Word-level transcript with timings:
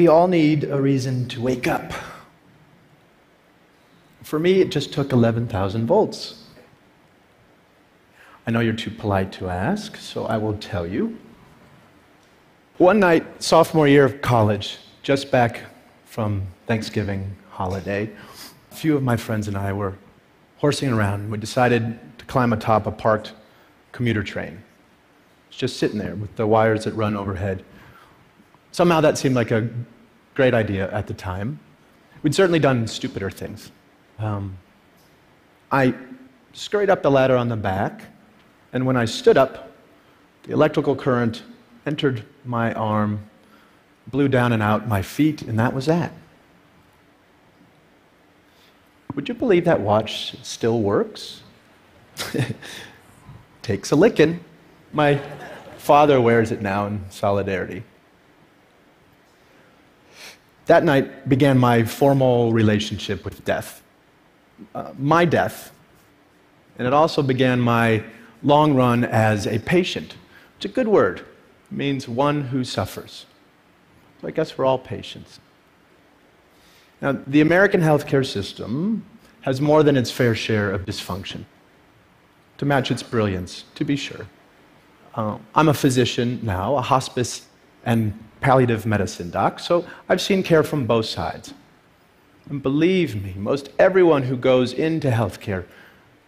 we 0.00 0.08
all 0.08 0.28
need 0.28 0.64
a 0.64 0.80
reason 0.80 1.28
to 1.28 1.42
wake 1.42 1.66
up. 1.68 1.92
For 4.22 4.38
me, 4.38 4.62
it 4.62 4.70
just 4.70 4.94
took 4.94 5.12
11,000 5.12 5.86
volts. 5.86 6.42
I 8.46 8.50
know 8.50 8.60
you're 8.60 8.72
too 8.72 8.90
polite 8.90 9.30
to 9.32 9.50
ask, 9.50 9.98
so 9.98 10.24
I 10.24 10.38
will 10.38 10.54
tell 10.54 10.86
you. 10.86 11.18
One 12.78 12.98
night, 12.98 13.42
sophomore 13.42 13.86
year 13.86 14.06
of 14.06 14.22
college, 14.22 14.78
just 15.02 15.30
back 15.30 15.64
from 16.06 16.46
Thanksgiving 16.66 17.36
holiday, 17.50 18.08
a 18.72 18.74
few 18.74 18.96
of 18.96 19.02
my 19.02 19.18
friends 19.18 19.48
and 19.48 19.56
I 19.58 19.74
were 19.74 19.98
horsing 20.60 20.90
around. 20.90 21.30
We 21.30 21.36
decided 21.36 22.00
to 22.16 22.24
climb 22.24 22.54
atop 22.54 22.86
a 22.86 22.90
parked 22.90 23.34
commuter 23.92 24.22
train. 24.22 24.62
It's 25.50 25.58
just 25.58 25.76
sitting 25.76 25.98
there 25.98 26.14
with 26.14 26.34
the 26.36 26.46
wires 26.46 26.84
that 26.84 26.94
run 26.94 27.14
overhead. 27.14 27.66
Somehow 28.72 29.00
that 29.00 29.18
seemed 29.18 29.34
like 29.34 29.50
a 29.50 29.68
great 30.34 30.54
idea 30.54 30.90
at 30.92 31.06
the 31.06 31.14
time. 31.14 31.58
We'd 32.22 32.34
certainly 32.34 32.58
done 32.58 32.86
stupider 32.86 33.30
things. 33.30 33.70
Um, 34.18 34.56
I 35.72 35.94
scurried 36.52 36.90
up 36.90 37.02
the 37.02 37.10
ladder 37.10 37.36
on 37.36 37.48
the 37.48 37.56
back, 37.56 38.02
and 38.72 38.86
when 38.86 38.96
I 38.96 39.04
stood 39.04 39.36
up, 39.36 39.72
the 40.44 40.52
electrical 40.52 40.94
current 40.94 41.42
entered 41.86 42.24
my 42.44 42.72
arm, 42.74 43.28
blew 44.06 44.28
down 44.28 44.52
and 44.52 44.62
out 44.62 44.86
my 44.86 45.02
feet, 45.02 45.42
and 45.42 45.58
that 45.58 45.72
was 45.72 45.86
that. 45.86 46.12
Would 49.14 49.28
you 49.28 49.34
believe 49.34 49.64
that 49.64 49.80
watch 49.80 50.36
still 50.42 50.80
works? 50.80 51.42
Takes 53.62 53.90
a 53.90 53.96
licking. 53.96 54.40
My 54.92 55.20
father 55.78 56.20
wears 56.20 56.52
it 56.52 56.62
now 56.62 56.86
in 56.86 57.04
solidarity. 57.10 57.82
That 60.70 60.84
night 60.84 61.28
began 61.28 61.58
my 61.58 61.82
formal 61.82 62.52
relationship 62.52 63.24
with 63.24 63.44
death. 63.44 63.82
Uh, 64.72 64.92
my 64.96 65.24
death. 65.24 65.72
And 66.78 66.86
it 66.86 66.92
also 66.92 67.24
began 67.24 67.58
my 67.58 68.04
long 68.44 68.74
run 68.74 69.02
as 69.02 69.48
a 69.48 69.58
patient. 69.58 70.14
It's 70.54 70.66
a 70.66 70.68
good 70.68 70.86
word. 70.86 71.18
It 71.18 71.72
means 71.72 72.06
one 72.06 72.42
who 72.42 72.62
suffers. 72.62 73.26
So 74.20 74.28
I 74.28 74.30
guess 74.30 74.56
we're 74.56 74.64
all 74.64 74.78
patients. 74.78 75.40
Now, 77.02 77.18
the 77.26 77.40
American 77.40 77.80
healthcare 77.80 78.24
system 78.24 79.04
has 79.40 79.60
more 79.60 79.82
than 79.82 79.96
its 79.96 80.12
fair 80.12 80.36
share 80.36 80.70
of 80.70 80.86
dysfunction. 80.86 81.46
To 82.58 82.64
match 82.64 82.92
its 82.92 83.02
brilliance, 83.02 83.64
to 83.74 83.84
be 83.84 83.96
sure. 83.96 84.24
Uh, 85.16 85.38
I'm 85.52 85.68
a 85.68 85.74
physician 85.74 86.38
now, 86.44 86.76
a 86.76 86.80
hospice 86.80 87.48
and 87.84 88.16
palliative 88.40 88.86
medicine 88.86 89.30
doc, 89.30 89.60
so 89.60 89.86
I've 90.08 90.20
seen 90.20 90.42
care 90.42 90.62
from 90.62 90.86
both 90.86 91.06
sides. 91.06 91.54
And 92.48 92.62
believe 92.62 93.22
me, 93.22 93.34
most 93.36 93.70
everyone 93.78 94.24
who 94.24 94.36
goes 94.36 94.72
into 94.72 95.10
healthcare 95.10 95.64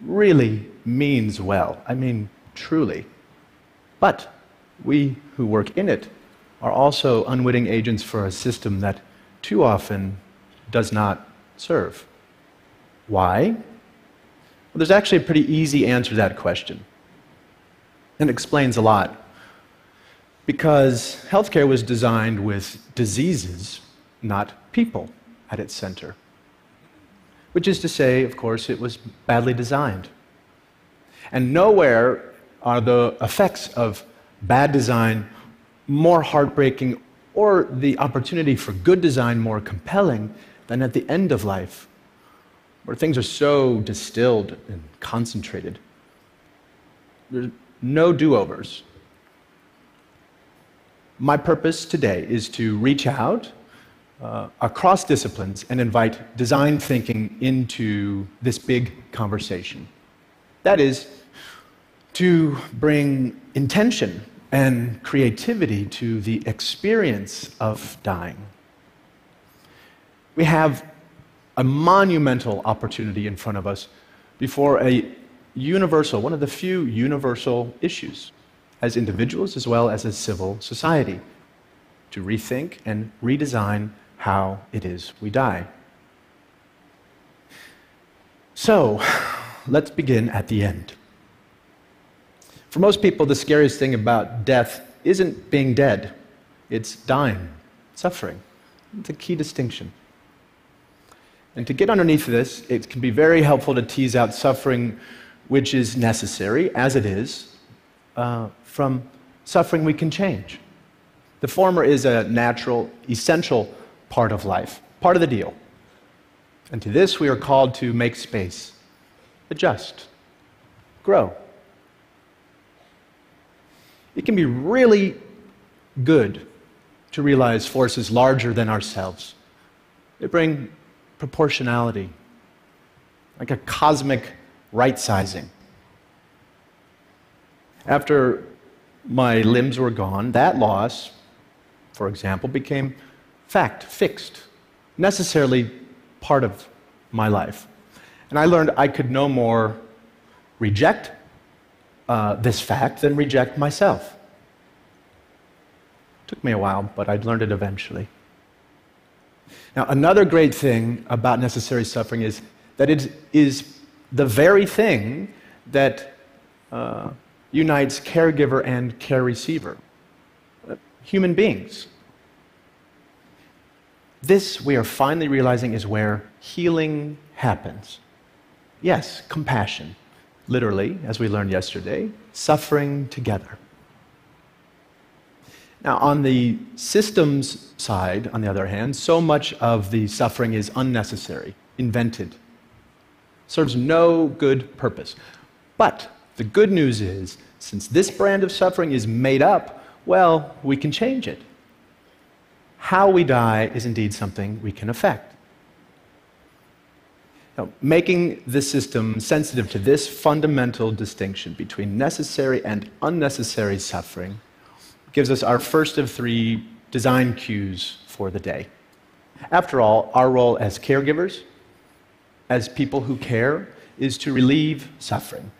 really 0.01 0.71
means 0.85 1.41
well. 1.41 1.83
I 1.87 1.95
mean, 1.95 2.29
truly. 2.55 3.07
But 3.99 4.33
we 4.85 5.17
who 5.37 5.47
work 5.47 5.77
in 5.77 5.89
it 5.89 6.09
are 6.61 6.73
also 6.73 7.25
unwitting 7.25 7.67
agents 7.67 8.03
for 8.03 8.25
a 8.27 8.33
system 8.33 8.81
that 8.81 9.01
too 9.43 9.65
often 9.65 10.19
does 10.71 10.93
not 10.93 11.29
serve. 11.57 12.07
Why? 13.09 13.51
Well, 13.51 14.79
there's 14.79 14.91
actually 14.91 15.19
a 15.19 15.27
pretty 15.27 15.53
easy 15.53 15.87
answer 15.87 16.11
to 16.11 16.17
that 16.17 16.37
question. 16.37 16.85
And 18.19 18.31
it 18.31 18.33
explains 18.33 18.77
a 18.77 18.83
lot. 18.83 19.22
Because 20.47 21.25
healthcare 21.29 21.69
was 21.69 21.83
designed 21.83 22.45
with 22.45 22.81
diseases, 22.95 23.81
not 24.23 24.73
people, 24.73 25.09
at 25.51 25.61
its 25.61 25.75
center. 25.75 26.17
Which 27.53 27.69
is 27.69 27.79
to 27.81 27.89
say, 27.89 28.25
of 28.25 28.37
course, 28.37 28.71
it 28.71 28.81
was 28.81 28.97
badly 29.27 29.55
designed. 29.55 30.09
And 31.31 31.53
nowhere 31.53 32.33
are 32.63 32.81
the 32.81 33.17
effects 33.21 33.69
of 33.75 34.05
bad 34.43 34.73
design 34.73 35.29
more 35.87 36.23
heartbreaking 36.23 37.01
or 37.35 37.69
the 37.71 37.99
opportunity 37.99 38.57
for 38.57 38.73
good 38.73 39.01
design 39.01 39.39
more 39.39 39.61
compelling 39.61 40.35
than 40.67 40.83
at 40.83 40.93
the 40.93 41.09
end 41.09 41.33
of 41.33 41.45
life, 41.45 41.89
where 42.85 42.97
things 42.97 43.17
are 43.19 43.23
so 43.23 43.81
distilled 43.81 44.57
and 44.69 44.83
concentrated. 45.01 45.79
There's 47.31 47.51
no 47.81 48.13
do 48.13 48.37
overs. 48.37 48.83
My 51.19 51.37
purpose 51.37 51.85
today 51.85 52.27
is 52.29 52.49
to 52.51 52.79
reach 52.79 53.07
out 53.07 53.53
uh, 54.21 54.49
across 54.61 55.05
disciplines 55.05 55.65
and 55.69 55.81
invite 55.81 56.37
design 56.37 56.79
thinking 56.79 57.37
into 57.41 58.27
this 58.41 58.59
big 58.59 58.93
conversation. 59.13 59.87
That 60.63 60.81
is, 60.81 61.07
to 62.15 62.57
bring 62.75 63.41
intention 63.55 64.25
and 64.53 65.03
creativity 65.03 65.87
to 65.87 66.21
the 66.21 66.43
experience 66.47 67.55
of 67.59 67.97
dying. 68.03 68.47
We 70.37 70.45
have 70.45 70.85
a 71.57 71.65
monumental 71.65 72.63
opportunity 72.65 73.27
in 73.27 73.37
front 73.37 73.59
of 73.59 73.67
us 73.67 73.89
before 74.39 74.81
a 74.83 75.05
universal, 75.55 76.23
one 76.23 76.33
of 76.33 76.41
the 76.41 76.47
few 76.47 76.83
universal 76.83 77.75
issues 77.81 78.33
as 78.83 78.97
individuals 78.97 79.57
as 79.57 79.67
well 79.67 79.89
as 79.89 80.05
a 80.05 80.13
civil 80.13 80.61
society 80.61 81.21
to 82.11 82.23
rethink 82.23 82.79
and 82.85 83.11
redesign 83.23 83.91
how 84.19 84.61
it 84.73 84.85
is 84.85 85.13
we 85.21 85.31
die. 85.31 85.67
So, 88.55 89.01
let's 89.67 89.91
begin 89.91 90.29
at 90.29 90.49
the 90.49 90.63
end. 90.63 90.93
For 92.69 92.81
most 92.81 93.01
people, 93.01 93.25
the 93.25 93.35
scariest 93.35 93.79
thing 93.79 93.95
about 93.95 94.45
death 94.45 94.81
isn't 95.05 95.51
being 95.51 95.75
dead, 95.75 96.15
it's 96.71 96.97
dying, 96.97 97.49
suffering. 97.95 98.41
It's 98.99 99.11
a 99.11 99.15
key 99.15 99.35
distinction. 99.35 99.93
And 101.57 101.67
to 101.67 101.73
get 101.73 101.91
underneath 101.91 102.27
this, 102.27 102.63
it 102.69 102.89
can 102.89 103.01
be 103.01 103.11
very 103.11 103.43
helpful 103.43 103.75
to 103.75 103.83
tease 103.83 104.17
out 104.17 104.35
suffering 104.35 104.99
which 105.49 105.75
is 105.75 105.97
necessary, 105.97 106.75
as 106.75 106.97
it 106.97 107.05
is, 107.05 107.52
uh, 108.17 108.49
from 108.65 109.03
suffering 109.45 109.85
we 109.85 109.95
can 109.95 110.11
change. 110.11 110.59
The 111.41 111.49
former 111.49 111.83
is 111.85 112.05
a 112.05 112.25
natural, 112.25 112.91
essential 113.09 113.73
part 114.09 114.33
of 114.33 114.45
life, 114.45 114.81
part 115.01 115.17
of 115.17 115.21
the 115.21 115.27
deal. 115.27 115.55
And 116.71 116.81
to 116.83 116.91
this, 116.91 117.19
we 117.19 117.29
are 117.29 117.37
called 117.37 117.75
to 117.77 117.93
make 117.93 118.17
space, 118.17 118.73
adjust, 119.51 120.07
grow. 121.03 121.35
It 124.15 124.25
can 124.25 124.37
be 124.37 124.45
really 124.45 125.17
good 126.05 126.47
to 127.13 127.23
realize 127.23 127.67
forces 127.67 128.11
larger 128.11 128.55
than 128.55 128.69
ourselves. 128.69 129.35
They 130.19 130.27
bring 130.27 130.71
proportionality, 131.19 132.11
like 133.39 133.51
a 133.51 133.57
cosmic 133.59 134.33
right 134.73 134.99
sizing. 134.99 135.51
After 137.87 138.45
my 139.05 139.43
limbs 139.43 139.79
were 139.79 139.91
gone, 139.91 140.33
that 140.33 140.59
loss, 140.59 141.11
for 141.93 142.09
example, 142.09 142.49
became 142.49 142.95
fact, 143.49 143.83
fixed, 143.83 144.45
necessarily 144.97 145.71
part 146.21 146.45
of 146.45 146.69
my 147.11 147.29
life. 147.29 147.67
And 148.31 148.39
I 148.39 148.47
learned 148.47 148.71
I 148.77 148.89
could 148.89 149.11
no 149.11 149.29
more 149.29 149.77
reject 150.59 151.11
uh, 152.09 152.35
this 152.37 152.61
fact 152.61 153.01
than 153.01 153.17
reject 153.17 153.59
myself. 153.59 154.15
It 156.25 156.29
Took 156.29 156.45
me 156.45 156.53
a 156.53 156.59
while, 156.59 156.91
but 156.97 157.09
I 157.09 157.17
learned 157.17 157.43
it 157.43 157.53
eventually. 157.53 158.09
Now, 159.77 159.87
another 159.89 160.25
great 160.25 160.55
thing 160.55 161.05
about 161.09 161.41
necessary 161.41 161.85
suffering 161.85 162.23
is 162.23 162.43
that 162.77 162.89
it 162.89 163.13
is 163.33 163.79
the 164.13 164.27
very 164.27 164.67
thing 164.67 165.33
that 165.71 166.15
uh, 166.71 167.11
unites 167.53 168.01
caregiver 168.01 168.67
and 168.67 168.99
care 168.99 169.23
receiver 169.23 169.77
human 171.05 171.35
beings. 171.35 171.87
This, 174.23 174.61
we 174.61 174.77
are 174.77 174.85
finally 174.85 175.29
realizing, 175.29 175.73
is 175.73 175.87
where 175.87 176.25
healing 176.41 177.19
happens. 177.35 177.99
Yes, 178.81 179.23
compassion 179.29 179.97
literally, 180.49 180.99
as 181.05 181.19
we 181.19 181.29
learned 181.29 181.51
yesterday, 181.51 182.11
suffering 182.33 183.09
together. 183.09 183.59
Now, 185.85 185.97
on 185.99 186.23
the 186.23 186.59
systems 186.77 187.73
side, 187.77 188.29
on 188.29 188.41
the 188.41 188.49
other 188.49 188.67
hand, 188.67 188.95
so 188.95 189.21
much 189.21 189.55
of 189.55 189.91
the 189.91 190.07
suffering 190.07 190.55
is 190.55 190.71
unnecessary, 190.77 191.57
invented, 191.79 192.37
serves 193.49 193.75
no 193.75 194.29
good 194.29 194.77
purpose. 194.77 195.17
But 195.77 196.09
the 196.37 196.45
good 196.45 196.73
news 196.73 197.01
is, 197.01 197.39
since 197.59 197.87
this 197.87 198.11
brand 198.11 198.43
of 198.43 198.51
suffering 198.51 198.93
is 198.93 199.07
made 199.07 199.43
up, 199.43 199.85
well, 200.07 200.57
we 200.63 200.77
can 200.77 200.91
change 200.91 201.29
it. 201.29 201.41
how 202.83 203.09
we 203.09 203.23
die 203.23 203.71
is 203.77 203.87
indeed 203.87 204.13
something 204.13 204.61
we 204.61 204.73
can 204.73 204.91
affect. 204.91 205.35
Now, 207.57 207.69
making 207.81 208.43
the 208.45 208.61
system 208.61 209.21
sensitive 209.21 209.71
to 209.71 209.79
this 209.79 210.09
fundamental 210.09 210.91
distinction 210.91 211.55
between 211.55 211.97
necessary 211.97 212.63
and 212.65 212.91
unnecessary 213.01 213.79
suffering 213.79 214.41
gives 215.13 215.31
us 215.31 215.45
our 215.45 215.61
first 215.61 215.97
of 215.97 216.11
three 216.11 216.67
design 216.91 217.35
cues 217.35 217.99
for 218.09 218.33
the 218.33 218.41
day. 218.41 218.67
After 219.53 219.81
all, 219.81 220.11
our 220.13 220.29
role 220.29 220.59
as 220.59 220.77
caregivers, 220.77 221.43
as 222.51 222.69
people 222.69 223.03
who 223.03 223.17
care, 223.17 223.69
is 223.97 224.19
to 224.19 224.33
relieve 224.33 224.89
suffering, 224.99 225.53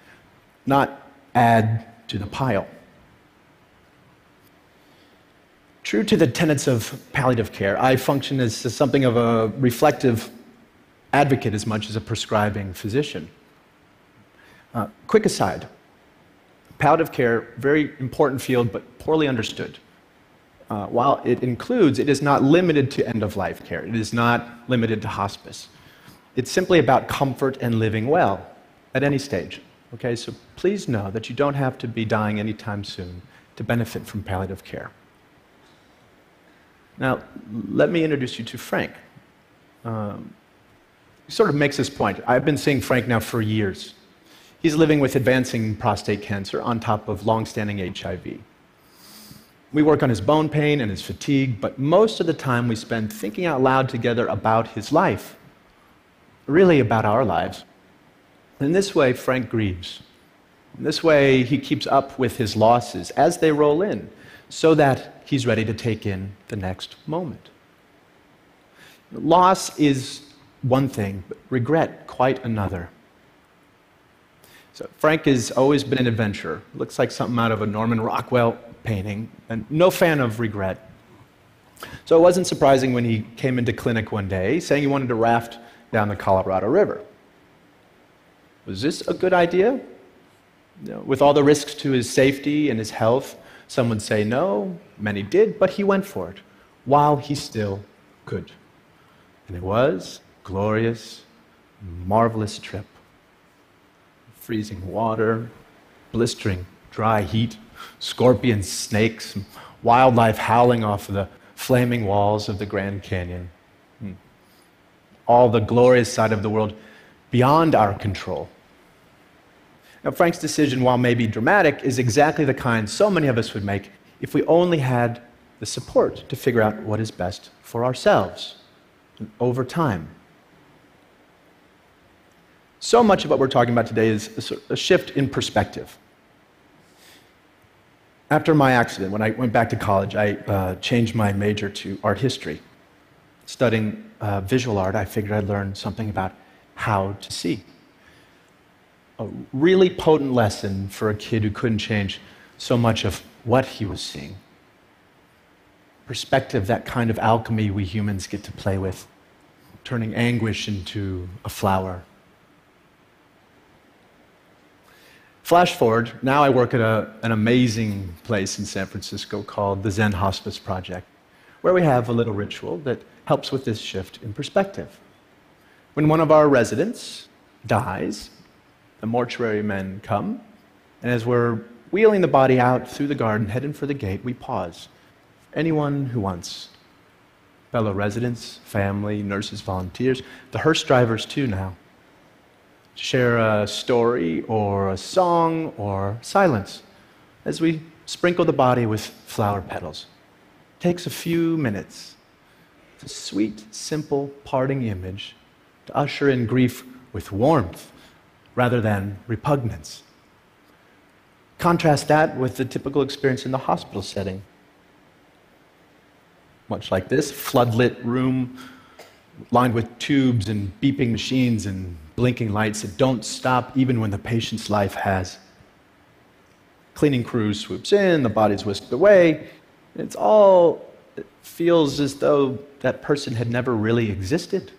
not 0.67 1.09
add 1.35 1.87
to 2.09 2.19
the 2.19 2.27
pile. 2.27 2.67
True 5.83 6.05
to 6.05 6.17
the 6.17 6.27
tenets 6.27 6.67
of 6.69 7.01
palliative 7.13 7.53
care, 7.53 7.81
I 7.81 7.97
function 7.97 8.41
as 8.41 8.55
something 8.55 9.05
of 9.05 9.17
a 9.17 9.49
reflective 9.59 10.31
advocate 11.13 11.55
as 11.55 11.67
much 11.67 11.91
as 11.91 11.97
a 11.97 12.01
prescribing 12.01 12.73
physician. 12.73 13.29
Uh, 14.75 14.87
quick 15.07 15.27
aside 15.27 15.67
palliative 16.83 17.13
care, 17.13 17.47
very 17.59 17.95
important 18.01 18.43
field, 18.43 18.73
but 18.73 18.99
poorly 18.99 19.29
understood. 19.29 19.79
Uh, 20.69 20.87
while 20.87 21.23
it 21.25 21.41
includes, 21.41 22.01
it 22.01 22.09
is 22.09 22.21
not 22.21 22.43
limited 22.43 22.91
to 22.91 23.09
end 23.09 23.23
of 23.23 23.37
life 23.37 23.65
care, 23.65 23.87
it 23.87 23.95
is 23.95 24.13
not 24.13 24.49
limited 24.67 25.01
to 25.01 25.07
hospice. 25.07 25.69
It's 26.35 26.51
simply 26.51 26.81
about 26.81 27.07
comfort 27.07 27.57
and 27.61 27.79
living 27.79 28.09
well 28.09 28.45
at 28.97 29.05
any 29.05 29.19
stage. 29.19 29.61
Okay, 29.95 30.17
so 30.17 30.35
please 30.57 30.89
know 30.89 31.11
that 31.11 31.29
you 31.29 31.37
don't 31.37 31.55
have 31.55 31.77
to 31.79 31.89
be 31.89 32.05
dying 32.05 32.41
anytime 32.41 32.83
soon 32.83 33.23
to 33.57 33.65
benefit 33.65 34.07
from 34.07 34.23
palliative 34.23 34.65
care. 34.65 34.91
Now, 36.99 37.21
let 37.69 37.91
me 37.91 38.05
introduce 38.05 38.39
you 38.39 38.45
to 38.45 38.59
Frank. 38.59 38.93
Um, 39.85 40.33
he 41.27 41.33
sort 41.33 41.51
of 41.51 41.57
makes 41.57 41.77
this 41.77 41.91
point. 41.91 42.21
I've 42.27 42.45
been 42.45 42.57
seeing 42.57 42.81
Frank 42.81 43.07
now 43.07 43.21
for 43.21 43.43
years. 43.43 43.95
He's 44.61 44.77
living 44.77 45.01
with 45.01 45.17
advancing 45.17 45.77
prostate 45.77 46.23
cancer 46.23 46.63
on 46.63 46.81
top 46.81 47.09
of 47.09 47.27
long-standing 47.27 47.95
HIV. 47.95 48.39
We 49.73 49.83
work 49.83 50.03
on 50.03 50.09
his 50.09 50.21
bone 50.21 50.49
pain 50.49 50.81
and 50.81 50.91
his 50.91 51.03
fatigue, 51.03 51.61
but 51.61 51.79
most 51.79 52.21
of 52.21 52.27
the 52.27 52.35
time 52.35 52.69
we 52.69 52.77
spend 52.77 53.13
thinking 53.13 53.45
out 53.45 53.63
loud 53.63 53.89
together 53.89 54.27
about 54.27 54.69
his 54.69 54.93
life, 54.93 55.37
really 56.47 56.79
about 56.79 57.05
our 57.05 57.25
lives. 57.25 57.65
In 58.63 58.73
this 58.73 58.95
way, 58.95 59.13
Frank 59.13 59.51
grieves. 59.51 60.01
In 60.79 60.85
this 60.85 61.03
way, 61.03 61.43
he 61.43 61.59
keeps 61.59 61.87
up 61.87 62.19
with 62.19 62.37
his 62.37 62.57
losses 62.57 63.11
as 63.11 63.39
they 63.39 63.53
roll 63.53 63.83
in, 63.83 64.11
so 64.49 64.75
that 64.75 65.23
he's 65.25 65.47
ready 65.47 65.65
to 65.65 65.75
take 65.75 66.07
in 66.07 66.33
the 66.49 66.57
next 66.57 66.97
moment. 67.07 67.51
Loss 69.13 69.79
is 69.79 70.23
one 70.63 70.89
thing, 70.89 71.25
but 71.29 71.39
regret 71.51 72.07
quite 72.07 72.43
another. 72.45 72.89
So 74.75 74.89
Frank 74.97 75.27
has 75.27 75.51
always 75.51 75.85
been 75.85 75.99
an 75.99 76.07
adventurer. 76.07 76.63
Looks 76.75 76.99
like 76.99 77.11
something 77.11 77.39
out 77.39 77.53
of 77.53 77.61
a 77.61 77.67
Norman 77.67 78.01
Rockwell 78.01 78.57
painting, 78.85 79.31
and 79.49 79.67
no 79.71 79.91
fan 79.91 80.21
of 80.21 80.41
regret. 80.41 80.89
So 82.05 82.17
it 82.17 82.21
wasn't 82.21 82.47
surprising 82.47 82.93
when 82.93 83.05
he 83.05 83.27
came 83.37 83.59
into 83.59 83.73
clinic 83.73 84.13
one 84.13 84.29
day 84.29 84.61
saying 84.61 84.83
he 84.83 84.87
wanted 84.87 85.09
to 85.09 85.15
raft 85.15 85.59
down 85.91 86.09
the 86.09 86.17
Colorado 86.17 86.69
River. 86.69 87.05
Was 88.67 88.83
this 88.83 89.01
a 89.09 89.15
good 89.15 89.33
idea? 89.33 89.81
You 90.85 90.93
know, 90.93 91.01
with 91.01 91.21
all 91.21 91.35
the 91.35 91.45
risks 91.45 91.75
to 91.77 91.93
his 91.93 92.09
safety 92.09 92.71
and 92.71 92.79
his 92.79 92.91
health, 92.91 93.37
some 93.69 93.89
would 93.89 94.03
say 94.03 94.25
no, 94.25 94.79
many 94.99 95.23
did, 95.23 95.59
but 95.59 95.71
he 95.71 95.85
went 95.85 96.05
for 96.05 96.31
it 96.31 96.39
while 96.85 97.17
he 97.17 97.35
still 97.35 97.83
could. 98.27 98.53
And 99.49 99.57
it 99.57 99.63
was 99.63 100.21
a 100.45 100.49
glorious, 100.49 101.23
marvelous 101.81 102.59
trip. 102.59 102.87
Freezing 104.35 104.87
water, 104.87 105.51
blistering 106.11 106.67
dry 106.91 107.23
heat, 107.23 107.57
scorpions, 107.99 108.71
snakes, 108.71 109.37
wildlife 109.83 110.39
howling 110.39 110.85
off 110.85 111.07
the 111.09 111.29
flaming 111.55 112.05
walls 112.05 112.49
of 112.49 112.59
the 112.59 112.67
Grand 112.67 113.03
Canyon. 113.03 113.51
Hmm. 113.99 114.13
All 115.27 115.49
the 115.49 115.61
glorious 115.61 116.13
side 116.13 116.33
of 116.33 116.43
the 116.43 116.51
world 116.51 116.75
beyond 117.33 117.75
our 117.75 117.99
control. 117.99 118.49
Now, 120.05 120.13
Frank's 120.13 120.39
decision, 120.39 120.83
while 120.83 120.99
maybe 120.99 121.27
dramatic, 121.27 121.81
is 121.83 121.99
exactly 121.99 122.45
the 122.45 122.55
kind 122.55 122.89
so 122.89 123.11
many 123.11 123.27
of 123.27 123.39
us 123.39 123.55
would 123.55 123.65
make 123.65 123.91
if 124.21 124.35
we 124.35 124.45
only 124.45 124.79
had 124.79 125.21
the 125.59 125.67
support 125.67 126.29
to 126.29 126.37
figure 126.37 126.63
out 126.63 126.77
what 126.83 127.01
is 127.01 127.11
best 127.11 127.51
for 127.63 127.85
ourselves 127.85 128.57
and 129.19 129.31
over 129.41 129.65
time. 129.65 130.09
So 132.81 133.03
much 133.03 133.25
of 133.25 133.31
what 133.31 133.39
we're 133.39 133.49
talking 133.49 133.73
about 133.73 133.87
today 133.87 134.09
is 134.09 134.53
a 134.69 134.77
shift 134.77 135.11
in 135.11 135.29
perspective. 135.29 135.97
After 138.29 138.55
my 138.55 138.73
accident, 138.73 139.13
when 139.13 139.23
I 139.23 139.31
went 139.31 139.53
back 139.53 139.69
to 139.71 139.77
college, 139.77 140.17
I 140.17 140.33
uh, 140.33 140.75
changed 140.77 141.15
my 141.15 141.33
major 141.33 141.69
to 141.69 141.99
art 142.03 142.19
history. 142.19 142.61
Studying 143.47 144.11
uh, 144.21 144.41
visual 144.41 144.79
art, 144.79 144.97
I 144.97 145.05
figured 145.05 145.33
I'd 145.33 145.49
learn 145.49 145.75
something 145.75 146.11
about 146.11 146.33
how 146.75 147.13
to 147.21 147.33
see. 147.33 147.65
A 149.19 149.29
really 149.53 149.91
potent 149.91 150.33
lesson 150.33 150.89
for 150.89 151.11
a 151.11 151.15
kid 151.15 151.43
who 151.43 151.51
couldn't 151.51 151.79
change 151.79 152.21
so 152.59 152.77
much 152.77 153.05
of 153.05 153.23
what 153.45 153.65
he 153.65 153.85
was 153.85 154.01
seeing. 154.01 154.37
Perspective, 156.07 156.67
that 156.67 156.85
kind 156.85 157.11
of 157.11 157.19
alchemy 157.19 157.71
we 157.71 157.85
humans 157.85 158.27
get 158.27 158.43
to 158.45 158.53
play 158.53 158.79
with, 158.79 159.07
turning 159.85 160.15
anguish 160.15 160.69
into 160.69 161.29
a 161.45 161.49
flower 161.49 162.03
Flash 165.43 165.75
forward, 165.75 166.13
now 166.23 166.45
I 166.45 166.51
work 166.51 166.73
at 166.73 166.81
a, 166.81 167.13
an 167.23 167.33
amazing 167.33 168.15
place 168.23 168.59
in 168.59 168.65
San 168.65 168.87
Francisco 168.87 169.43
called 169.43 169.83
the 169.83 169.91
Zen 169.91 170.13
Hospice 170.13 170.59
Project, 170.59 171.07
where 171.63 171.75
we 171.75 171.83
have 171.83 172.09
a 172.09 172.13
little 172.13 172.33
ritual 172.33 172.79
that 172.79 173.03
helps 173.25 173.51
with 173.51 173.65
this 173.65 173.81
shift 173.81 174.21
in 174.23 174.33
perspective. 174.33 175.01
When 175.95 176.09
one 176.09 176.21
of 176.21 176.33
our 176.33 176.49
residents 176.49 177.29
dies, 177.67 178.31
the 179.01 179.07
mortuary 179.07 179.63
men 179.63 180.01
come, 180.03 180.41
and 181.03 181.13
as 181.13 181.27
we're 181.27 181.61
wheeling 181.91 182.23
the 182.23 182.29
body 182.29 182.59
out 182.59 182.89
through 182.89 183.09
the 183.09 183.15
garden, 183.15 183.49
heading 183.49 183.75
for 183.75 183.85
the 183.85 183.95
gate, 183.95 184.25
we 184.25 184.33
pause. 184.33 184.89
Anyone 185.53 186.07
who 186.07 186.21
wants. 186.21 186.71
Fellow 187.73 187.93
residents, 187.93 188.61
family, 188.65 189.23
nurses, 189.23 189.61
volunteers, 189.61 190.23
the 190.51 190.59
hearse 190.59 190.83
drivers 190.83 191.27
too 191.27 191.47
now 191.47 191.75
to 192.97 193.03
share 193.03 193.39
a 193.39 193.67
story 193.67 194.43
or 194.43 194.91
a 194.91 194.97
song 194.97 195.73
or 195.77 196.19
silence 196.23 196.83
as 197.45 197.61
we 197.61 197.83
sprinkle 198.07 198.45
the 198.45 198.53
body 198.53 198.87
with 198.87 199.05
flower 199.05 199.61
petals. 199.63 200.07
It 200.79 200.83
takes 200.83 201.07
a 201.07 201.11
few 201.11 201.57
minutes. 201.57 202.17
It's 202.95 203.05
a 203.05 203.15
sweet, 203.15 203.65
simple 203.75 204.29
parting 204.45 204.83
image 204.83 205.35
to 205.87 205.97
usher 205.97 206.29
in 206.29 206.47
grief 206.47 206.85
with 207.13 207.33
warmth 207.33 207.93
rather 208.55 208.81
than 208.81 209.19
repugnance. 209.27 210.03
Contrast 211.59 212.09
that 212.09 212.37
with 212.37 212.57
the 212.57 212.65
typical 212.65 213.03
experience 213.03 213.47
in 213.47 213.53
the 213.53 213.59
hospital 213.59 214.03
setting. 214.03 214.43
Much 216.69 216.91
like 216.91 217.09
this 217.09 217.31
floodlit 217.31 218.03
room 218.05 218.59
lined 219.51 219.75
with 219.75 219.99
tubes 219.99 220.49
and 220.49 220.73
beeping 220.81 221.13
machines 221.13 221.67
and 221.67 221.97
blinking 222.17 222.53
lights 222.53 222.83
that 222.83 222.97
don't 222.97 223.25
stop 223.25 223.77
even 223.77 224.01
when 224.01 224.11
the 224.11 224.19
patient's 224.19 224.71
life 224.71 224.95
has. 224.95 225.39
Cleaning 226.95 227.25
crew 227.25 227.55
swoops 227.55 227.93
in, 227.93 228.23
the 228.23 228.29
body's 228.29 228.65
whisked 228.65 228.93
away. 228.93 229.49
It's 229.97 230.17
all, 230.17 230.87
it 231.17 231.27
feels 231.43 232.01
as 232.01 232.17
though 232.17 232.59
that 232.81 233.03
person 233.03 233.35
had 233.35 233.51
never 233.51 233.75
really 233.75 234.11
existed. 234.11 234.73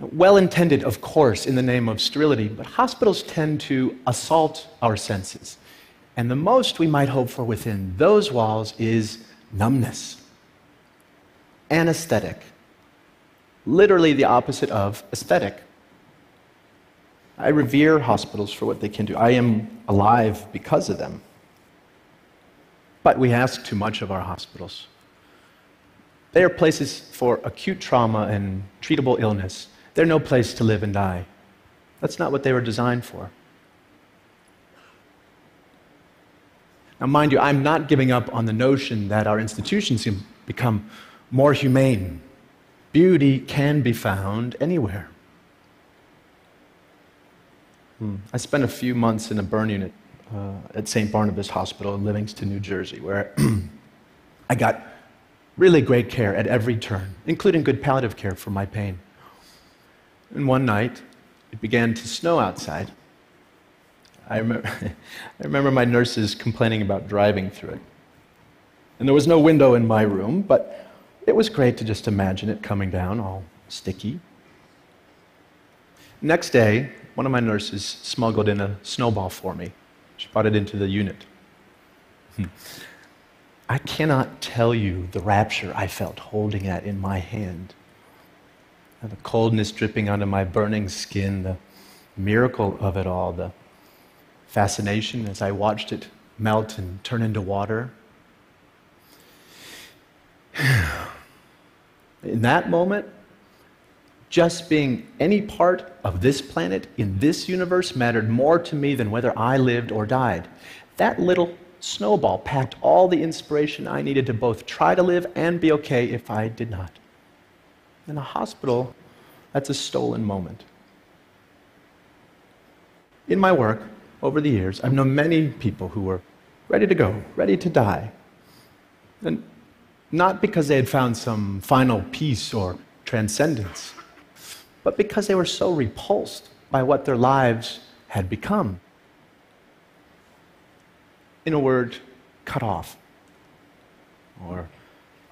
Well 0.00 0.38
intended, 0.38 0.82
of 0.82 1.02
course, 1.02 1.46
in 1.46 1.56
the 1.56 1.62
name 1.62 1.88
of 1.88 2.00
sterility, 2.00 2.48
but 2.48 2.64
hospitals 2.64 3.22
tend 3.22 3.60
to 3.62 3.98
assault 4.06 4.66
our 4.80 4.96
senses. 4.96 5.58
And 6.16 6.30
the 6.30 6.36
most 6.36 6.78
we 6.78 6.86
might 6.86 7.10
hope 7.10 7.28
for 7.28 7.44
within 7.44 7.94
those 7.98 8.32
walls 8.32 8.72
is 8.78 9.18
numbness, 9.52 10.16
anesthetic, 11.70 12.40
literally 13.66 14.14
the 14.14 14.24
opposite 14.24 14.70
of 14.70 15.02
aesthetic. 15.12 15.62
I 17.36 17.48
revere 17.48 17.98
hospitals 17.98 18.52
for 18.52 18.66
what 18.66 18.80
they 18.80 18.88
can 18.88 19.06
do. 19.06 19.16
I 19.16 19.30
am 19.30 19.82
alive 19.88 20.46
because 20.52 20.88
of 20.88 20.98
them. 20.98 21.22
But 23.02 23.18
we 23.18 23.32
ask 23.32 23.64
too 23.64 23.76
much 23.76 24.02
of 24.02 24.10
our 24.10 24.20
hospitals. 24.20 24.86
They 26.32 26.44
are 26.44 26.50
places 26.50 27.00
for 27.12 27.40
acute 27.44 27.80
trauma 27.80 28.28
and 28.30 28.62
treatable 28.82 29.18
illness. 29.20 29.68
They're 29.94 30.06
no 30.06 30.20
place 30.20 30.54
to 30.54 30.64
live 30.64 30.82
and 30.82 30.92
die. 30.92 31.26
That's 32.00 32.18
not 32.18 32.32
what 32.32 32.42
they 32.42 32.52
were 32.52 32.60
designed 32.60 33.04
for. 33.04 33.30
Now, 37.00 37.06
mind 37.06 37.32
you, 37.32 37.38
I'm 37.38 37.62
not 37.62 37.88
giving 37.88 38.10
up 38.10 38.32
on 38.34 38.44
the 38.44 38.52
notion 38.52 39.08
that 39.08 39.26
our 39.26 39.40
institutions 39.40 40.04
can 40.04 40.20
become 40.46 40.90
more 41.30 41.52
humane. 41.52 42.20
Beauty 42.92 43.38
can 43.40 43.80
be 43.80 43.92
found 43.92 44.56
anywhere. 44.60 45.08
Hmm. 47.98 48.16
I 48.32 48.36
spent 48.36 48.64
a 48.64 48.68
few 48.68 48.94
months 48.94 49.30
in 49.30 49.38
a 49.38 49.42
burn 49.42 49.70
unit 49.70 49.92
uh, 50.34 50.54
at 50.74 50.88
St. 50.88 51.10
Barnabas 51.10 51.48
Hospital 51.48 51.94
in 51.94 52.04
Livingston, 52.04 52.48
New 52.48 52.60
Jersey, 52.60 53.00
where 53.00 53.34
I 54.50 54.54
got 54.54 54.82
really 55.56 55.80
great 55.80 56.08
care 56.08 56.34
at 56.34 56.46
every 56.46 56.76
turn, 56.76 57.14
including 57.26 57.62
good 57.62 57.82
palliative 57.82 58.16
care 58.16 58.34
for 58.34 58.50
my 58.50 58.66
pain. 58.66 58.98
And 60.34 60.46
one 60.46 60.64
night, 60.64 61.02
it 61.52 61.60
began 61.60 61.94
to 61.94 62.08
snow 62.08 62.38
outside. 62.38 62.90
I 64.28 64.38
remember, 64.38 64.68
I 64.82 65.42
remember 65.42 65.70
my 65.70 65.84
nurses 65.84 66.34
complaining 66.34 66.82
about 66.82 67.08
driving 67.08 67.50
through 67.50 67.70
it. 67.70 67.80
And 68.98 69.08
there 69.08 69.14
was 69.14 69.26
no 69.26 69.40
window 69.40 69.74
in 69.74 69.86
my 69.86 70.02
room, 70.02 70.42
but 70.42 70.86
it 71.26 71.34
was 71.34 71.48
great 71.48 71.76
to 71.78 71.84
just 71.84 72.06
imagine 72.06 72.48
it 72.48 72.62
coming 72.62 72.90
down 72.90 73.18
all 73.18 73.42
sticky. 73.68 74.20
Next 76.22 76.50
day, 76.50 76.90
one 77.14 77.26
of 77.26 77.32
my 77.32 77.40
nurses 77.40 77.84
smuggled 77.84 78.48
in 78.48 78.60
a 78.60 78.76
snowball 78.82 79.30
for 79.30 79.54
me. 79.54 79.72
She 80.16 80.28
brought 80.28 80.46
it 80.46 80.54
into 80.54 80.76
the 80.76 80.86
unit. 80.86 81.24
Hmm. 82.36 82.44
I 83.68 83.78
cannot 83.78 84.40
tell 84.40 84.74
you 84.74 85.08
the 85.12 85.20
rapture 85.20 85.72
I 85.74 85.86
felt 85.86 86.18
holding 86.18 86.66
it 86.66 86.84
in 86.84 87.00
my 87.00 87.18
hand. 87.18 87.74
The 89.02 89.16
coldness 89.16 89.72
dripping 89.72 90.10
onto 90.10 90.26
my 90.26 90.44
burning 90.44 90.90
skin, 90.90 91.42
the 91.42 91.56
miracle 92.18 92.76
of 92.80 92.98
it 92.98 93.06
all, 93.06 93.32
the 93.32 93.50
fascination 94.46 95.26
as 95.26 95.40
I 95.40 95.52
watched 95.52 95.90
it 95.90 96.08
melt 96.38 96.76
and 96.76 97.02
turn 97.02 97.22
into 97.22 97.40
water. 97.40 97.90
In 102.22 102.42
that 102.42 102.68
moment, 102.68 103.06
just 104.28 104.68
being 104.68 105.06
any 105.18 105.40
part 105.40 105.92
of 106.04 106.20
this 106.20 106.42
planet 106.42 106.86
in 106.98 107.18
this 107.18 107.48
universe 107.48 107.96
mattered 107.96 108.28
more 108.28 108.58
to 108.58 108.76
me 108.76 108.94
than 108.94 109.10
whether 109.10 109.36
I 109.36 109.56
lived 109.56 109.90
or 109.90 110.04
died. 110.06 110.46
That 110.98 111.18
little 111.18 111.56
snowball 111.80 112.38
packed 112.38 112.76
all 112.82 113.08
the 113.08 113.22
inspiration 113.22 113.88
I 113.88 114.02
needed 114.02 114.26
to 114.26 114.34
both 114.34 114.66
try 114.66 114.94
to 114.94 115.02
live 115.02 115.26
and 115.34 115.58
be 115.58 115.72
okay 115.72 116.10
if 116.10 116.30
I 116.30 116.48
did 116.48 116.70
not. 116.70 116.99
In 118.10 118.18
a 118.18 118.22
hospital, 118.22 118.92
that's 119.52 119.70
a 119.70 119.74
stolen 119.74 120.24
moment. 120.24 120.64
In 123.28 123.38
my 123.38 123.52
work, 123.52 123.82
over 124.20 124.40
the 124.40 124.50
years, 124.50 124.80
I've 124.80 124.92
known 124.92 125.14
many 125.14 125.46
people 125.46 125.86
who 125.86 126.00
were 126.00 126.20
ready 126.68 126.88
to 126.88 126.94
go, 126.96 127.22
ready 127.36 127.56
to 127.56 127.70
die. 127.70 128.10
And 129.22 129.44
not 130.10 130.42
because 130.42 130.66
they 130.66 130.74
had 130.74 130.88
found 130.88 131.16
some 131.16 131.60
final 131.60 132.02
peace 132.10 132.52
or 132.52 132.78
transcendence, 133.04 133.94
but 134.82 134.96
because 134.96 135.28
they 135.28 135.36
were 135.36 135.44
so 135.44 135.72
repulsed 135.72 136.48
by 136.68 136.82
what 136.82 137.04
their 137.04 137.16
lives 137.16 137.78
had 138.08 138.28
become. 138.28 138.80
In 141.46 141.52
a 141.52 141.60
word, 141.60 141.98
cut 142.44 142.64
off 142.64 142.96
or 144.44 144.68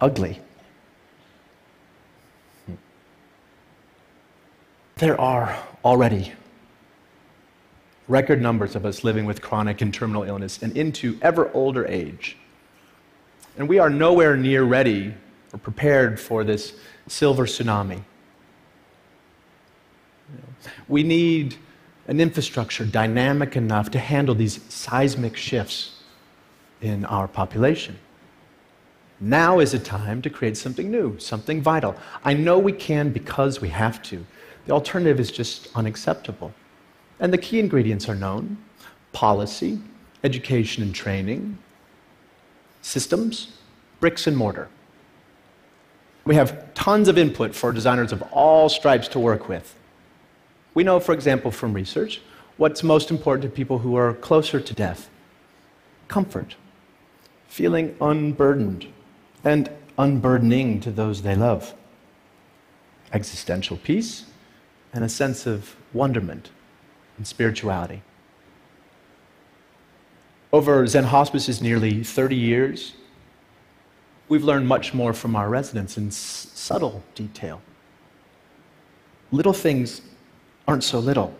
ugly. 0.00 0.42
There 4.98 5.20
are 5.20 5.56
already 5.84 6.32
record 8.08 8.42
numbers 8.42 8.74
of 8.74 8.84
us 8.84 9.04
living 9.04 9.26
with 9.26 9.40
chronic 9.40 9.80
and 9.80 9.94
terminal 9.94 10.24
illness 10.24 10.60
and 10.60 10.76
into 10.76 11.16
ever 11.22 11.52
older 11.54 11.86
age. 11.86 12.36
And 13.56 13.68
we 13.68 13.78
are 13.78 13.90
nowhere 13.90 14.36
near 14.36 14.64
ready 14.64 15.14
or 15.52 15.58
prepared 15.60 16.18
for 16.18 16.42
this 16.42 16.74
silver 17.06 17.46
tsunami. 17.46 18.02
We 20.88 21.04
need 21.04 21.54
an 22.08 22.18
infrastructure 22.18 22.84
dynamic 22.84 23.54
enough 23.54 23.92
to 23.92 24.00
handle 24.00 24.34
these 24.34 24.60
seismic 24.68 25.36
shifts 25.36 26.02
in 26.80 27.04
our 27.04 27.28
population. 27.28 28.00
Now 29.20 29.60
is 29.60 29.74
a 29.74 29.78
time 29.78 30.22
to 30.22 30.30
create 30.30 30.56
something 30.56 30.90
new, 30.90 31.20
something 31.20 31.62
vital. 31.62 31.94
I 32.24 32.34
know 32.34 32.58
we 32.58 32.72
can 32.72 33.10
because 33.10 33.60
we 33.60 33.68
have 33.68 34.02
to. 34.04 34.26
The 34.68 34.74
alternative 34.74 35.18
is 35.18 35.30
just 35.30 35.68
unacceptable. 35.74 36.52
And 37.20 37.32
the 37.32 37.38
key 37.38 37.58
ingredients 37.58 38.06
are 38.06 38.14
known 38.14 38.58
policy, 39.14 39.80
education 40.22 40.82
and 40.82 40.94
training, 40.94 41.56
systems, 42.82 43.56
bricks 43.98 44.26
and 44.26 44.36
mortar. 44.36 44.68
We 46.26 46.34
have 46.34 46.74
tons 46.74 47.08
of 47.08 47.16
input 47.16 47.54
for 47.54 47.72
designers 47.72 48.12
of 48.12 48.20
all 48.30 48.68
stripes 48.68 49.08
to 49.08 49.18
work 49.18 49.48
with. 49.48 49.74
We 50.74 50.84
know, 50.84 51.00
for 51.00 51.14
example, 51.14 51.50
from 51.50 51.72
research, 51.72 52.20
what's 52.58 52.82
most 52.82 53.10
important 53.10 53.44
to 53.44 53.56
people 53.56 53.78
who 53.78 53.96
are 53.96 54.12
closer 54.12 54.60
to 54.60 54.74
death 54.74 55.08
comfort, 56.08 56.56
feeling 57.48 57.96
unburdened, 58.02 58.86
and 59.44 59.70
unburdening 59.96 60.80
to 60.80 60.90
those 60.90 61.22
they 61.22 61.34
love, 61.34 61.74
existential 63.14 63.78
peace, 63.78 64.26
and 64.92 65.04
a 65.04 65.08
sense 65.08 65.46
of 65.46 65.76
wonderment 65.92 66.50
and 67.16 67.26
spirituality. 67.26 68.02
Over 70.52 70.86
Zen 70.86 71.04
Hospice's 71.04 71.60
nearly 71.60 72.02
30 72.02 72.36
years, 72.36 72.94
we've 74.28 74.44
learned 74.44 74.66
much 74.66 74.94
more 74.94 75.12
from 75.12 75.36
our 75.36 75.48
residents 75.48 75.98
in 75.98 76.10
subtle 76.10 77.02
detail. 77.14 77.60
Little 79.30 79.52
things 79.52 80.00
aren't 80.66 80.84
so 80.84 80.98
little. 80.98 81.34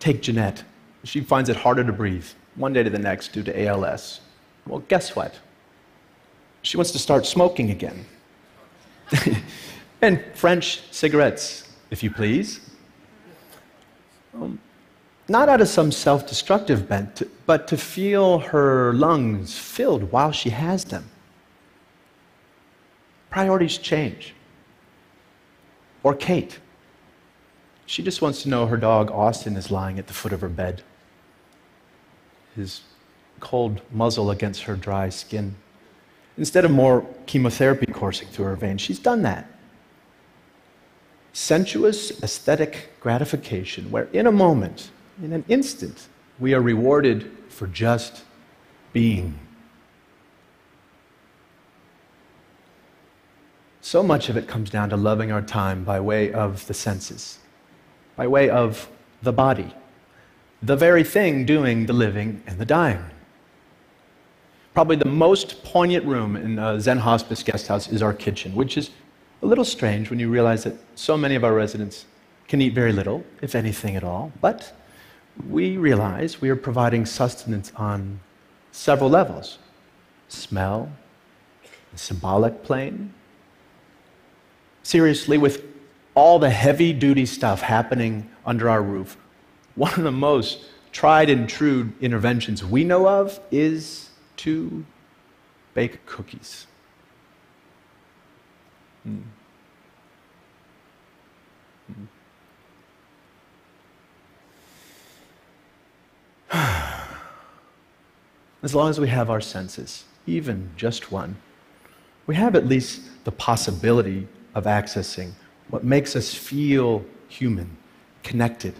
Take 0.00 0.22
Jeanette. 0.22 0.64
She 1.04 1.20
finds 1.20 1.48
it 1.48 1.56
harder 1.56 1.84
to 1.84 1.92
breathe 1.92 2.26
one 2.56 2.72
day 2.72 2.82
to 2.82 2.90
the 2.90 2.98
next 2.98 3.32
due 3.32 3.42
to 3.44 3.66
ALS. 3.66 4.20
Well, 4.66 4.80
guess 4.88 5.14
what? 5.14 5.38
She 6.62 6.76
wants 6.76 6.90
to 6.92 6.98
start 6.98 7.24
smoking 7.24 7.70
again. 7.70 8.04
and 10.02 10.22
French 10.34 10.82
cigarettes, 10.90 11.67
if 11.90 12.02
you 12.02 12.10
please. 12.10 12.60
Um, 14.34 14.60
not 15.28 15.48
out 15.48 15.60
of 15.60 15.68
some 15.68 15.92
self 15.92 16.26
destructive 16.26 16.88
bent, 16.88 17.22
but 17.46 17.68
to 17.68 17.76
feel 17.76 18.38
her 18.38 18.92
lungs 18.94 19.58
filled 19.58 20.10
while 20.10 20.32
she 20.32 20.50
has 20.50 20.84
them. 20.86 21.10
Priorities 23.30 23.76
change. 23.78 24.34
Or 26.02 26.14
Kate. 26.14 26.58
She 27.84 28.02
just 28.02 28.22
wants 28.22 28.42
to 28.42 28.48
know 28.48 28.66
her 28.66 28.76
dog 28.76 29.10
Austin 29.10 29.56
is 29.56 29.70
lying 29.70 29.98
at 29.98 30.06
the 30.06 30.12
foot 30.12 30.32
of 30.32 30.42
her 30.42 30.48
bed, 30.48 30.82
his 32.54 32.82
cold 33.40 33.80
muzzle 33.90 34.30
against 34.30 34.62
her 34.64 34.76
dry 34.76 35.08
skin. 35.08 35.56
Instead 36.36 36.64
of 36.64 36.70
more 36.70 37.06
chemotherapy 37.26 37.86
coursing 37.86 38.28
through 38.28 38.44
her 38.44 38.56
veins, 38.56 38.80
she's 38.80 38.98
done 38.98 39.22
that 39.22 39.57
sensuous 41.32 42.22
aesthetic 42.22 42.90
gratification, 43.00 43.90
where 43.90 44.08
in 44.12 44.26
a 44.26 44.32
moment, 44.32 44.90
in 45.22 45.32
an 45.32 45.44
instant, 45.48 46.08
we 46.38 46.54
are 46.54 46.60
rewarded 46.60 47.30
for 47.48 47.66
just 47.66 48.24
being. 48.92 49.38
So 53.80 54.02
much 54.02 54.28
of 54.28 54.36
it 54.36 54.46
comes 54.46 54.70
down 54.70 54.90
to 54.90 54.96
loving 54.96 55.32
our 55.32 55.40
time 55.40 55.82
by 55.84 56.00
way 56.00 56.32
of 56.32 56.66
the 56.66 56.74
senses, 56.74 57.38
by 58.16 58.26
way 58.26 58.50
of 58.50 58.88
the 59.22 59.32
body, 59.32 59.72
the 60.62 60.76
very 60.76 61.04
thing 61.04 61.46
doing 61.46 61.86
the 61.86 61.92
living 61.92 62.42
and 62.46 62.58
the 62.58 62.66
dying. 62.66 63.04
Probably 64.74 64.96
the 64.96 65.06
most 65.06 65.64
poignant 65.64 66.04
room 66.04 66.36
in 66.36 66.58
a 66.58 66.80
Zen 66.80 66.98
Hospice 66.98 67.42
guest 67.42 67.66
house 67.66 67.88
is 67.88 68.02
our 68.02 68.12
kitchen, 68.12 68.54
which 68.54 68.76
is 68.76 68.90
a 69.42 69.46
little 69.46 69.64
strange 69.64 70.10
when 70.10 70.18
you 70.18 70.28
realize 70.28 70.64
that 70.64 70.74
so 70.94 71.16
many 71.16 71.34
of 71.34 71.44
our 71.44 71.52
residents 71.52 72.06
can 72.48 72.60
eat 72.60 72.72
very 72.72 72.92
little, 72.92 73.24
if 73.42 73.54
anything 73.54 73.96
at 73.96 74.02
all, 74.02 74.32
but 74.40 74.74
we 75.48 75.76
realize 75.76 76.40
we 76.40 76.48
are 76.48 76.56
providing 76.56 77.06
sustenance 77.06 77.72
on 77.76 78.20
several 78.72 79.10
levels 79.10 79.58
smell, 80.28 80.92
the 81.92 81.98
symbolic 81.98 82.62
plane. 82.62 83.14
Seriously, 84.82 85.38
with 85.38 85.64
all 86.14 86.38
the 86.38 86.50
heavy 86.50 86.92
duty 86.92 87.24
stuff 87.24 87.62
happening 87.62 88.28
under 88.44 88.68
our 88.68 88.82
roof, 88.82 89.16
one 89.74 89.94
of 89.94 90.02
the 90.02 90.12
most 90.12 90.66
tried 90.92 91.30
and 91.30 91.48
true 91.48 91.92
interventions 92.00 92.64
we 92.64 92.84
know 92.84 93.08
of 93.08 93.40
is 93.50 94.10
to 94.36 94.84
bake 95.74 96.04
cookies. 96.06 96.66
Hmm. 99.04 99.20
As 108.62 108.74
long 108.74 108.90
as 108.90 108.98
we 108.98 109.08
have 109.08 109.30
our 109.30 109.40
senses, 109.40 110.04
even 110.26 110.70
just 110.76 111.12
one, 111.12 111.36
we 112.26 112.34
have 112.34 112.54
at 112.54 112.66
least 112.66 113.02
the 113.24 113.32
possibility 113.32 114.26
of 114.54 114.64
accessing 114.64 115.32
what 115.70 115.84
makes 115.84 116.16
us 116.16 116.34
feel 116.34 117.04
human, 117.28 117.76
connected. 118.22 118.74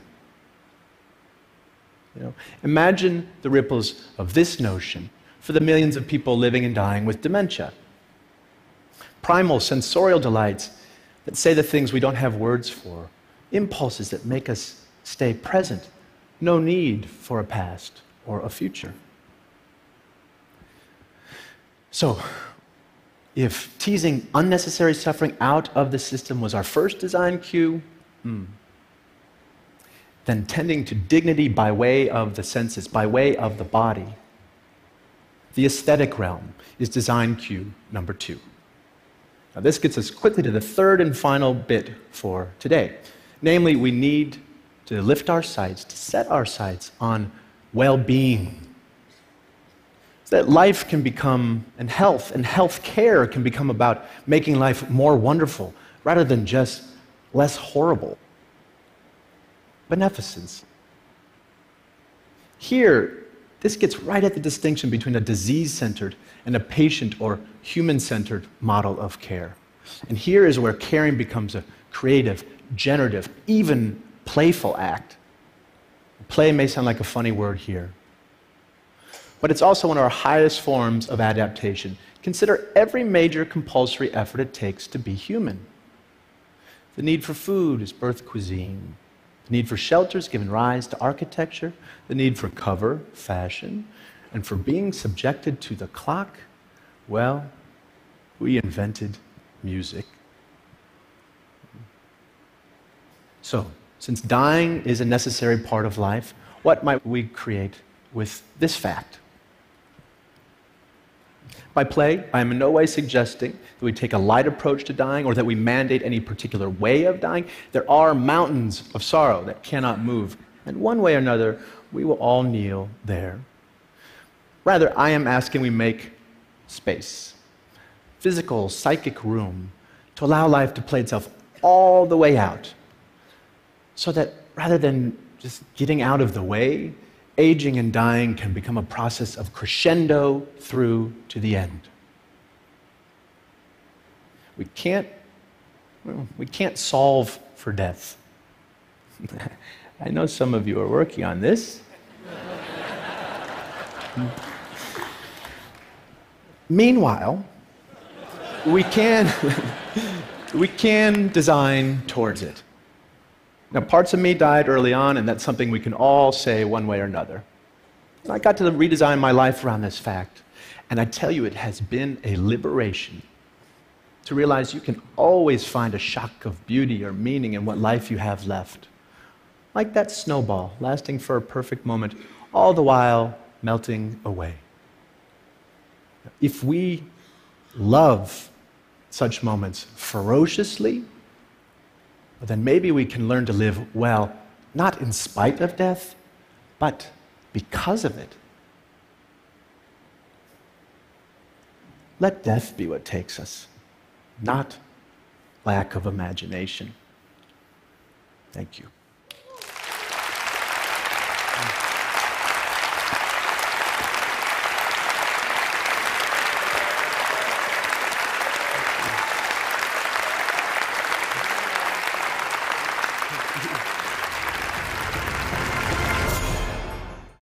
You 2.16 2.22
know, 2.22 2.34
imagine 2.62 3.28
the 3.42 3.50
ripples 3.50 4.08
of 4.18 4.34
this 4.34 4.58
notion 4.58 5.10
for 5.40 5.52
the 5.52 5.60
millions 5.60 5.96
of 5.96 6.06
people 6.06 6.36
living 6.36 6.64
and 6.64 6.74
dying 6.74 7.04
with 7.04 7.22
dementia. 7.22 7.72
Primal 9.28 9.60
sensorial 9.60 10.18
delights 10.18 10.70
that 11.26 11.36
say 11.36 11.52
the 11.52 11.62
things 11.62 11.92
we 11.92 12.00
don't 12.00 12.14
have 12.14 12.36
words 12.36 12.70
for, 12.70 13.10
impulses 13.52 14.08
that 14.08 14.24
make 14.24 14.48
us 14.48 14.86
stay 15.04 15.34
present, 15.34 15.86
no 16.40 16.58
need 16.58 17.04
for 17.04 17.38
a 17.38 17.44
past 17.44 18.00
or 18.26 18.40
a 18.40 18.48
future. 18.48 18.94
So, 21.90 22.22
if 23.36 23.76
teasing 23.78 24.26
unnecessary 24.34 24.94
suffering 24.94 25.36
out 25.42 25.68
of 25.76 25.90
the 25.90 25.98
system 25.98 26.40
was 26.40 26.54
our 26.54 26.64
first 26.64 26.98
design 26.98 27.38
cue, 27.38 27.82
hmm, 28.22 28.44
then 30.24 30.46
tending 30.46 30.86
to 30.86 30.94
dignity 30.94 31.48
by 31.48 31.70
way 31.70 32.08
of 32.08 32.34
the 32.34 32.42
senses, 32.42 32.88
by 32.88 33.06
way 33.06 33.36
of 33.36 33.58
the 33.58 33.64
body, 33.64 34.14
the 35.52 35.66
aesthetic 35.66 36.18
realm 36.18 36.54
is 36.78 36.88
design 36.88 37.36
cue 37.36 37.74
number 37.92 38.14
two. 38.14 38.40
Now, 39.58 39.62
this 39.62 39.78
gets 39.78 39.98
us 39.98 40.08
quickly 40.08 40.44
to 40.44 40.52
the 40.52 40.60
third 40.60 41.00
and 41.00 41.18
final 41.18 41.52
bit 41.52 41.90
for 42.12 42.52
today. 42.60 42.94
Namely, 43.42 43.74
we 43.74 43.90
need 43.90 44.40
to 44.86 45.02
lift 45.02 45.28
our 45.28 45.42
sights, 45.42 45.82
to 45.82 45.96
set 45.96 46.28
our 46.28 46.46
sights 46.46 46.92
on 47.00 47.32
well 47.74 47.96
being. 47.98 48.72
So 50.26 50.36
that 50.36 50.48
life 50.48 50.86
can 50.86 51.02
become, 51.02 51.64
and 51.76 51.90
health 51.90 52.30
and 52.30 52.46
health 52.46 52.84
care 52.84 53.26
can 53.26 53.42
become 53.42 53.68
about 53.68 54.04
making 54.28 54.60
life 54.60 54.88
more 54.88 55.16
wonderful 55.16 55.74
rather 56.04 56.22
than 56.22 56.46
just 56.46 56.84
less 57.34 57.56
horrible. 57.56 58.16
Beneficence. 59.88 60.64
Here, 62.58 63.26
this 63.58 63.74
gets 63.74 63.98
right 63.98 64.22
at 64.22 64.34
the 64.34 64.40
distinction 64.40 64.88
between 64.88 65.16
a 65.16 65.20
disease 65.20 65.74
centered 65.74 66.14
and 66.48 66.56
a 66.56 66.60
patient 66.60 67.20
or 67.20 67.38
human 67.60 68.00
centered 68.00 68.46
model 68.62 68.98
of 68.98 69.20
care. 69.20 69.54
And 70.08 70.16
here 70.16 70.46
is 70.46 70.58
where 70.58 70.72
caring 70.72 71.18
becomes 71.18 71.54
a 71.54 71.62
creative, 71.90 72.42
generative, 72.74 73.28
even 73.46 74.02
playful 74.24 74.74
act. 74.78 75.18
Play 76.28 76.50
may 76.52 76.66
sound 76.66 76.86
like 76.86 77.00
a 77.00 77.04
funny 77.04 77.32
word 77.32 77.58
here, 77.58 77.92
but 79.42 79.50
it's 79.50 79.60
also 79.60 79.88
one 79.88 79.98
of 79.98 80.02
our 80.02 80.08
highest 80.08 80.62
forms 80.62 81.06
of 81.10 81.20
adaptation. 81.20 81.98
Consider 82.22 82.72
every 82.74 83.04
major 83.04 83.44
compulsory 83.44 84.10
effort 84.14 84.40
it 84.40 84.54
takes 84.54 84.86
to 84.86 84.98
be 84.98 85.12
human. 85.12 85.60
The 86.96 87.02
need 87.02 87.24
for 87.24 87.34
food 87.34 87.82
is 87.82 87.92
birth 87.92 88.24
cuisine. 88.24 88.96
The 89.44 89.52
need 89.52 89.68
for 89.68 89.76
shelter 89.76 90.16
has 90.16 90.28
given 90.28 90.50
rise 90.50 90.86
to 90.86 90.98
architecture. 90.98 91.74
The 92.08 92.14
need 92.14 92.38
for 92.38 92.48
cover, 92.48 93.02
fashion. 93.12 93.86
And 94.32 94.46
for 94.46 94.56
being 94.56 94.92
subjected 94.92 95.60
to 95.62 95.74
the 95.74 95.86
clock, 95.88 96.38
well, 97.06 97.50
we 98.38 98.58
invented 98.58 99.18
music. 99.62 100.04
So, 103.42 103.70
since 103.98 104.20
dying 104.20 104.82
is 104.84 105.00
a 105.00 105.04
necessary 105.04 105.58
part 105.58 105.86
of 105.86 105.98
life, 105.98 106.34
what 106.62 106.84
might 106.84 107.04
we 107.06 107.24
create 107.24 107.80
with 108.12 108.42
this 108.58 108.76
fact? 108.76 109.18
By 111.74 111.84
play, 111.84 112.24
I 112.32 112.40
am 112.40 112.50
in 112.50 112.58
no 112.58 112.70
way 112.70 112.86
suggesting 112.86 113.52
that 113.52 113.84
we 113.84 113.92
take 113.92 114.12
a 114.12 114.18
light 114.18 114.46
approach 114.46 114.84
to 114.84 114.92
dying 114.92 115.24
or 115.24 115.34
that 115.34 115.46
we 115.46 115.54
mandate 115.54 116.02
any 116.02 116.20
particular 116.20 116.68
way 116.68 117.04
of 117.04 117.20
dying. 117.20 117.46
There 117.72 117.88
are 117.90 118.14
mountains 118.14 118.88
of 118.94 119.02
sorrow 119.02 119.44
that 119.44 119.62
cannot 119.62 120.00
move, 120.00 120.36
and 120.66 120.76
one 120.78 121.00
way 121.00 121.14
or 121.14 121.18
another, 121.18 121.60
we 121.92 122.04
will 122.04 122.16
all 122.16 122.42
kneel 122.42 122.88
there. 123.04 123.40
Rather, 124.68 124.92
I 124.98 125.08
am 125.08 125.26
asking 125.26 125.62
we 125.62 125.70
make 125.70 126.12
space, 126.66 127.32
physical, 128.18 128.68
psychic 128.68 129.24
room, 129.24 129.72
to 130.16 130.26
allow 130.26 130.46
life 130.46 130.74
to 130.74 130.82
play 130.82 131.00
itself 131.00 131.30
all 131.62 132.04
the 132.04 132.18
way 132.18 132.36
out, 132.36 132.74
so 133.94 134.12
that 134.12 134.34
rather 134.56 134.76
than 134.76 135.16
just 135.38 135.62
getting 135.74 136.02
out 136.02 136.20
of 136.20 136.34
the 136.34 136.42
way, 136.42 136.92
aging 137.38 137.78
and 137.78 137.94
dying 137.94 138.34
can 138.34 138.52
become 138.52 138.76
a 138.76 138.82
process 138.82 139.36
of 139.36 139.54
crescendo 139.54 140.46
through 140.60 141.14
to 141.30 141.40
the 141.40 141.56
end. 141.56 141.88
We 144.58 144.66
can't, 144.74 145.08
we 146.36 146.44
can't 146.44 146.76
solve 146.76 147.38
for 147.54 147.72
death. 147.72 148.18
I 150.00 150.10
know 150.10 150.26
some 150.26 150.52
of 150.52 150.68
you 150.68 150.78
are 150.78 150.88
working 150.88 151.24
on 151.24 151.40
this. 151.40 151.80
Meanwhile, 156.68 157.44
we 158.66 158.82
can, 158.82 159.32
we 160.54 160.68
can 160.68 161.28
design 161.28 162.02
towards 162.06 162.42
it. 162.42 162.62
Now, 163.70 163.80
parts 163.80 164.14
of 164.14 164.20
me 164.20 164.34
died 164.34 164.68
early 164.68 164.92
on, 164.92 165.16
and 165.16 165.28
that's 165.28 165.44
something 165.44 165.70
we 165.70 165.80
can 165.80 165.92
all 165.92 166.32
say 166.32 166.64
one 166.64 166.86
way 166.86 167.00
or 167.00 167.04
another. 167.04 167.42
I 168.28 168.38
got 168.38 168.56
to 168.58 168.64
redesign 168.64 169.18
my 169.18 169.30
life 169.30 169.64
around 169.64 169.82
this 169.82 169.98
fact. 169.98 170.42
And 170.90 171.00
I 171.00 171.04
tell 171.04 171.30
you, 171.30 171.44
it 171.44 171.54
has 171.54 171.80
been 171.80 172.18
a 172.24 172.36
liberation 172.36 173.22
to 174.24 174.34
realize 174.34 174.74
you 174.74 174.80
can 174.80 175.00
always 175.16 175.64
find 175.66 175.94
a 175.94 175.98
shock 175.98 176.44
of 176.44 176.66
beauty 176.66 177.04
or 177.04 177.12
meaning 177.12 177.54
in 177.54 177.64
what 177.64 177.78
life 177.78 178.10
you 178.10 178.18
have 178.18 178.46
left. 178.46 178.88
Like 179.74 179.94
that 179.94 180.10
snowball, 180.10 180.74
lasting 180.80 181.18
for 181.18 181.36
a 181.36 181.42
perfect 181.42 181.86
moment, 181.86 182.14
all 182.52 182.74
the 182.74 182.82
while 182.82 183.38
melting 183.62 184.20
away. 184.24 184.54
If 186.40 186.62
we 186.62 187.04
love 187.74 188.50
such 189.10 189.42
moments 189.42 189.86
ferociously, 189.96 191.04
then 192.40 192.62
maybe 192.62 192.92
we 192.92 193.04
can 193.04 193.28
learn 193.28 193.46
to 193.46 193.52
live 193.52 193.94
well, 193.94 194.32
not 194.74 195.00
in 195.00 195.12
spite 195.12 195.60
of 195.60 195.76
death, 195.76 196.14
but 196.78 197.10
because 197.52 198.04
of 198.04 198.16
it. 198.16 198.34
Let 202.20 202.42
death 202.42 202.76
be 202.76 202.86
what 202.86 203.04
takes 203.04 203.38
us, 203.38 203.66
not 204.42 204.78
lack 205.64 205.94
of 205.94 206.06
imagination. 206.06 206.94
Thank 208.52 208.78
you. 208.78 208.86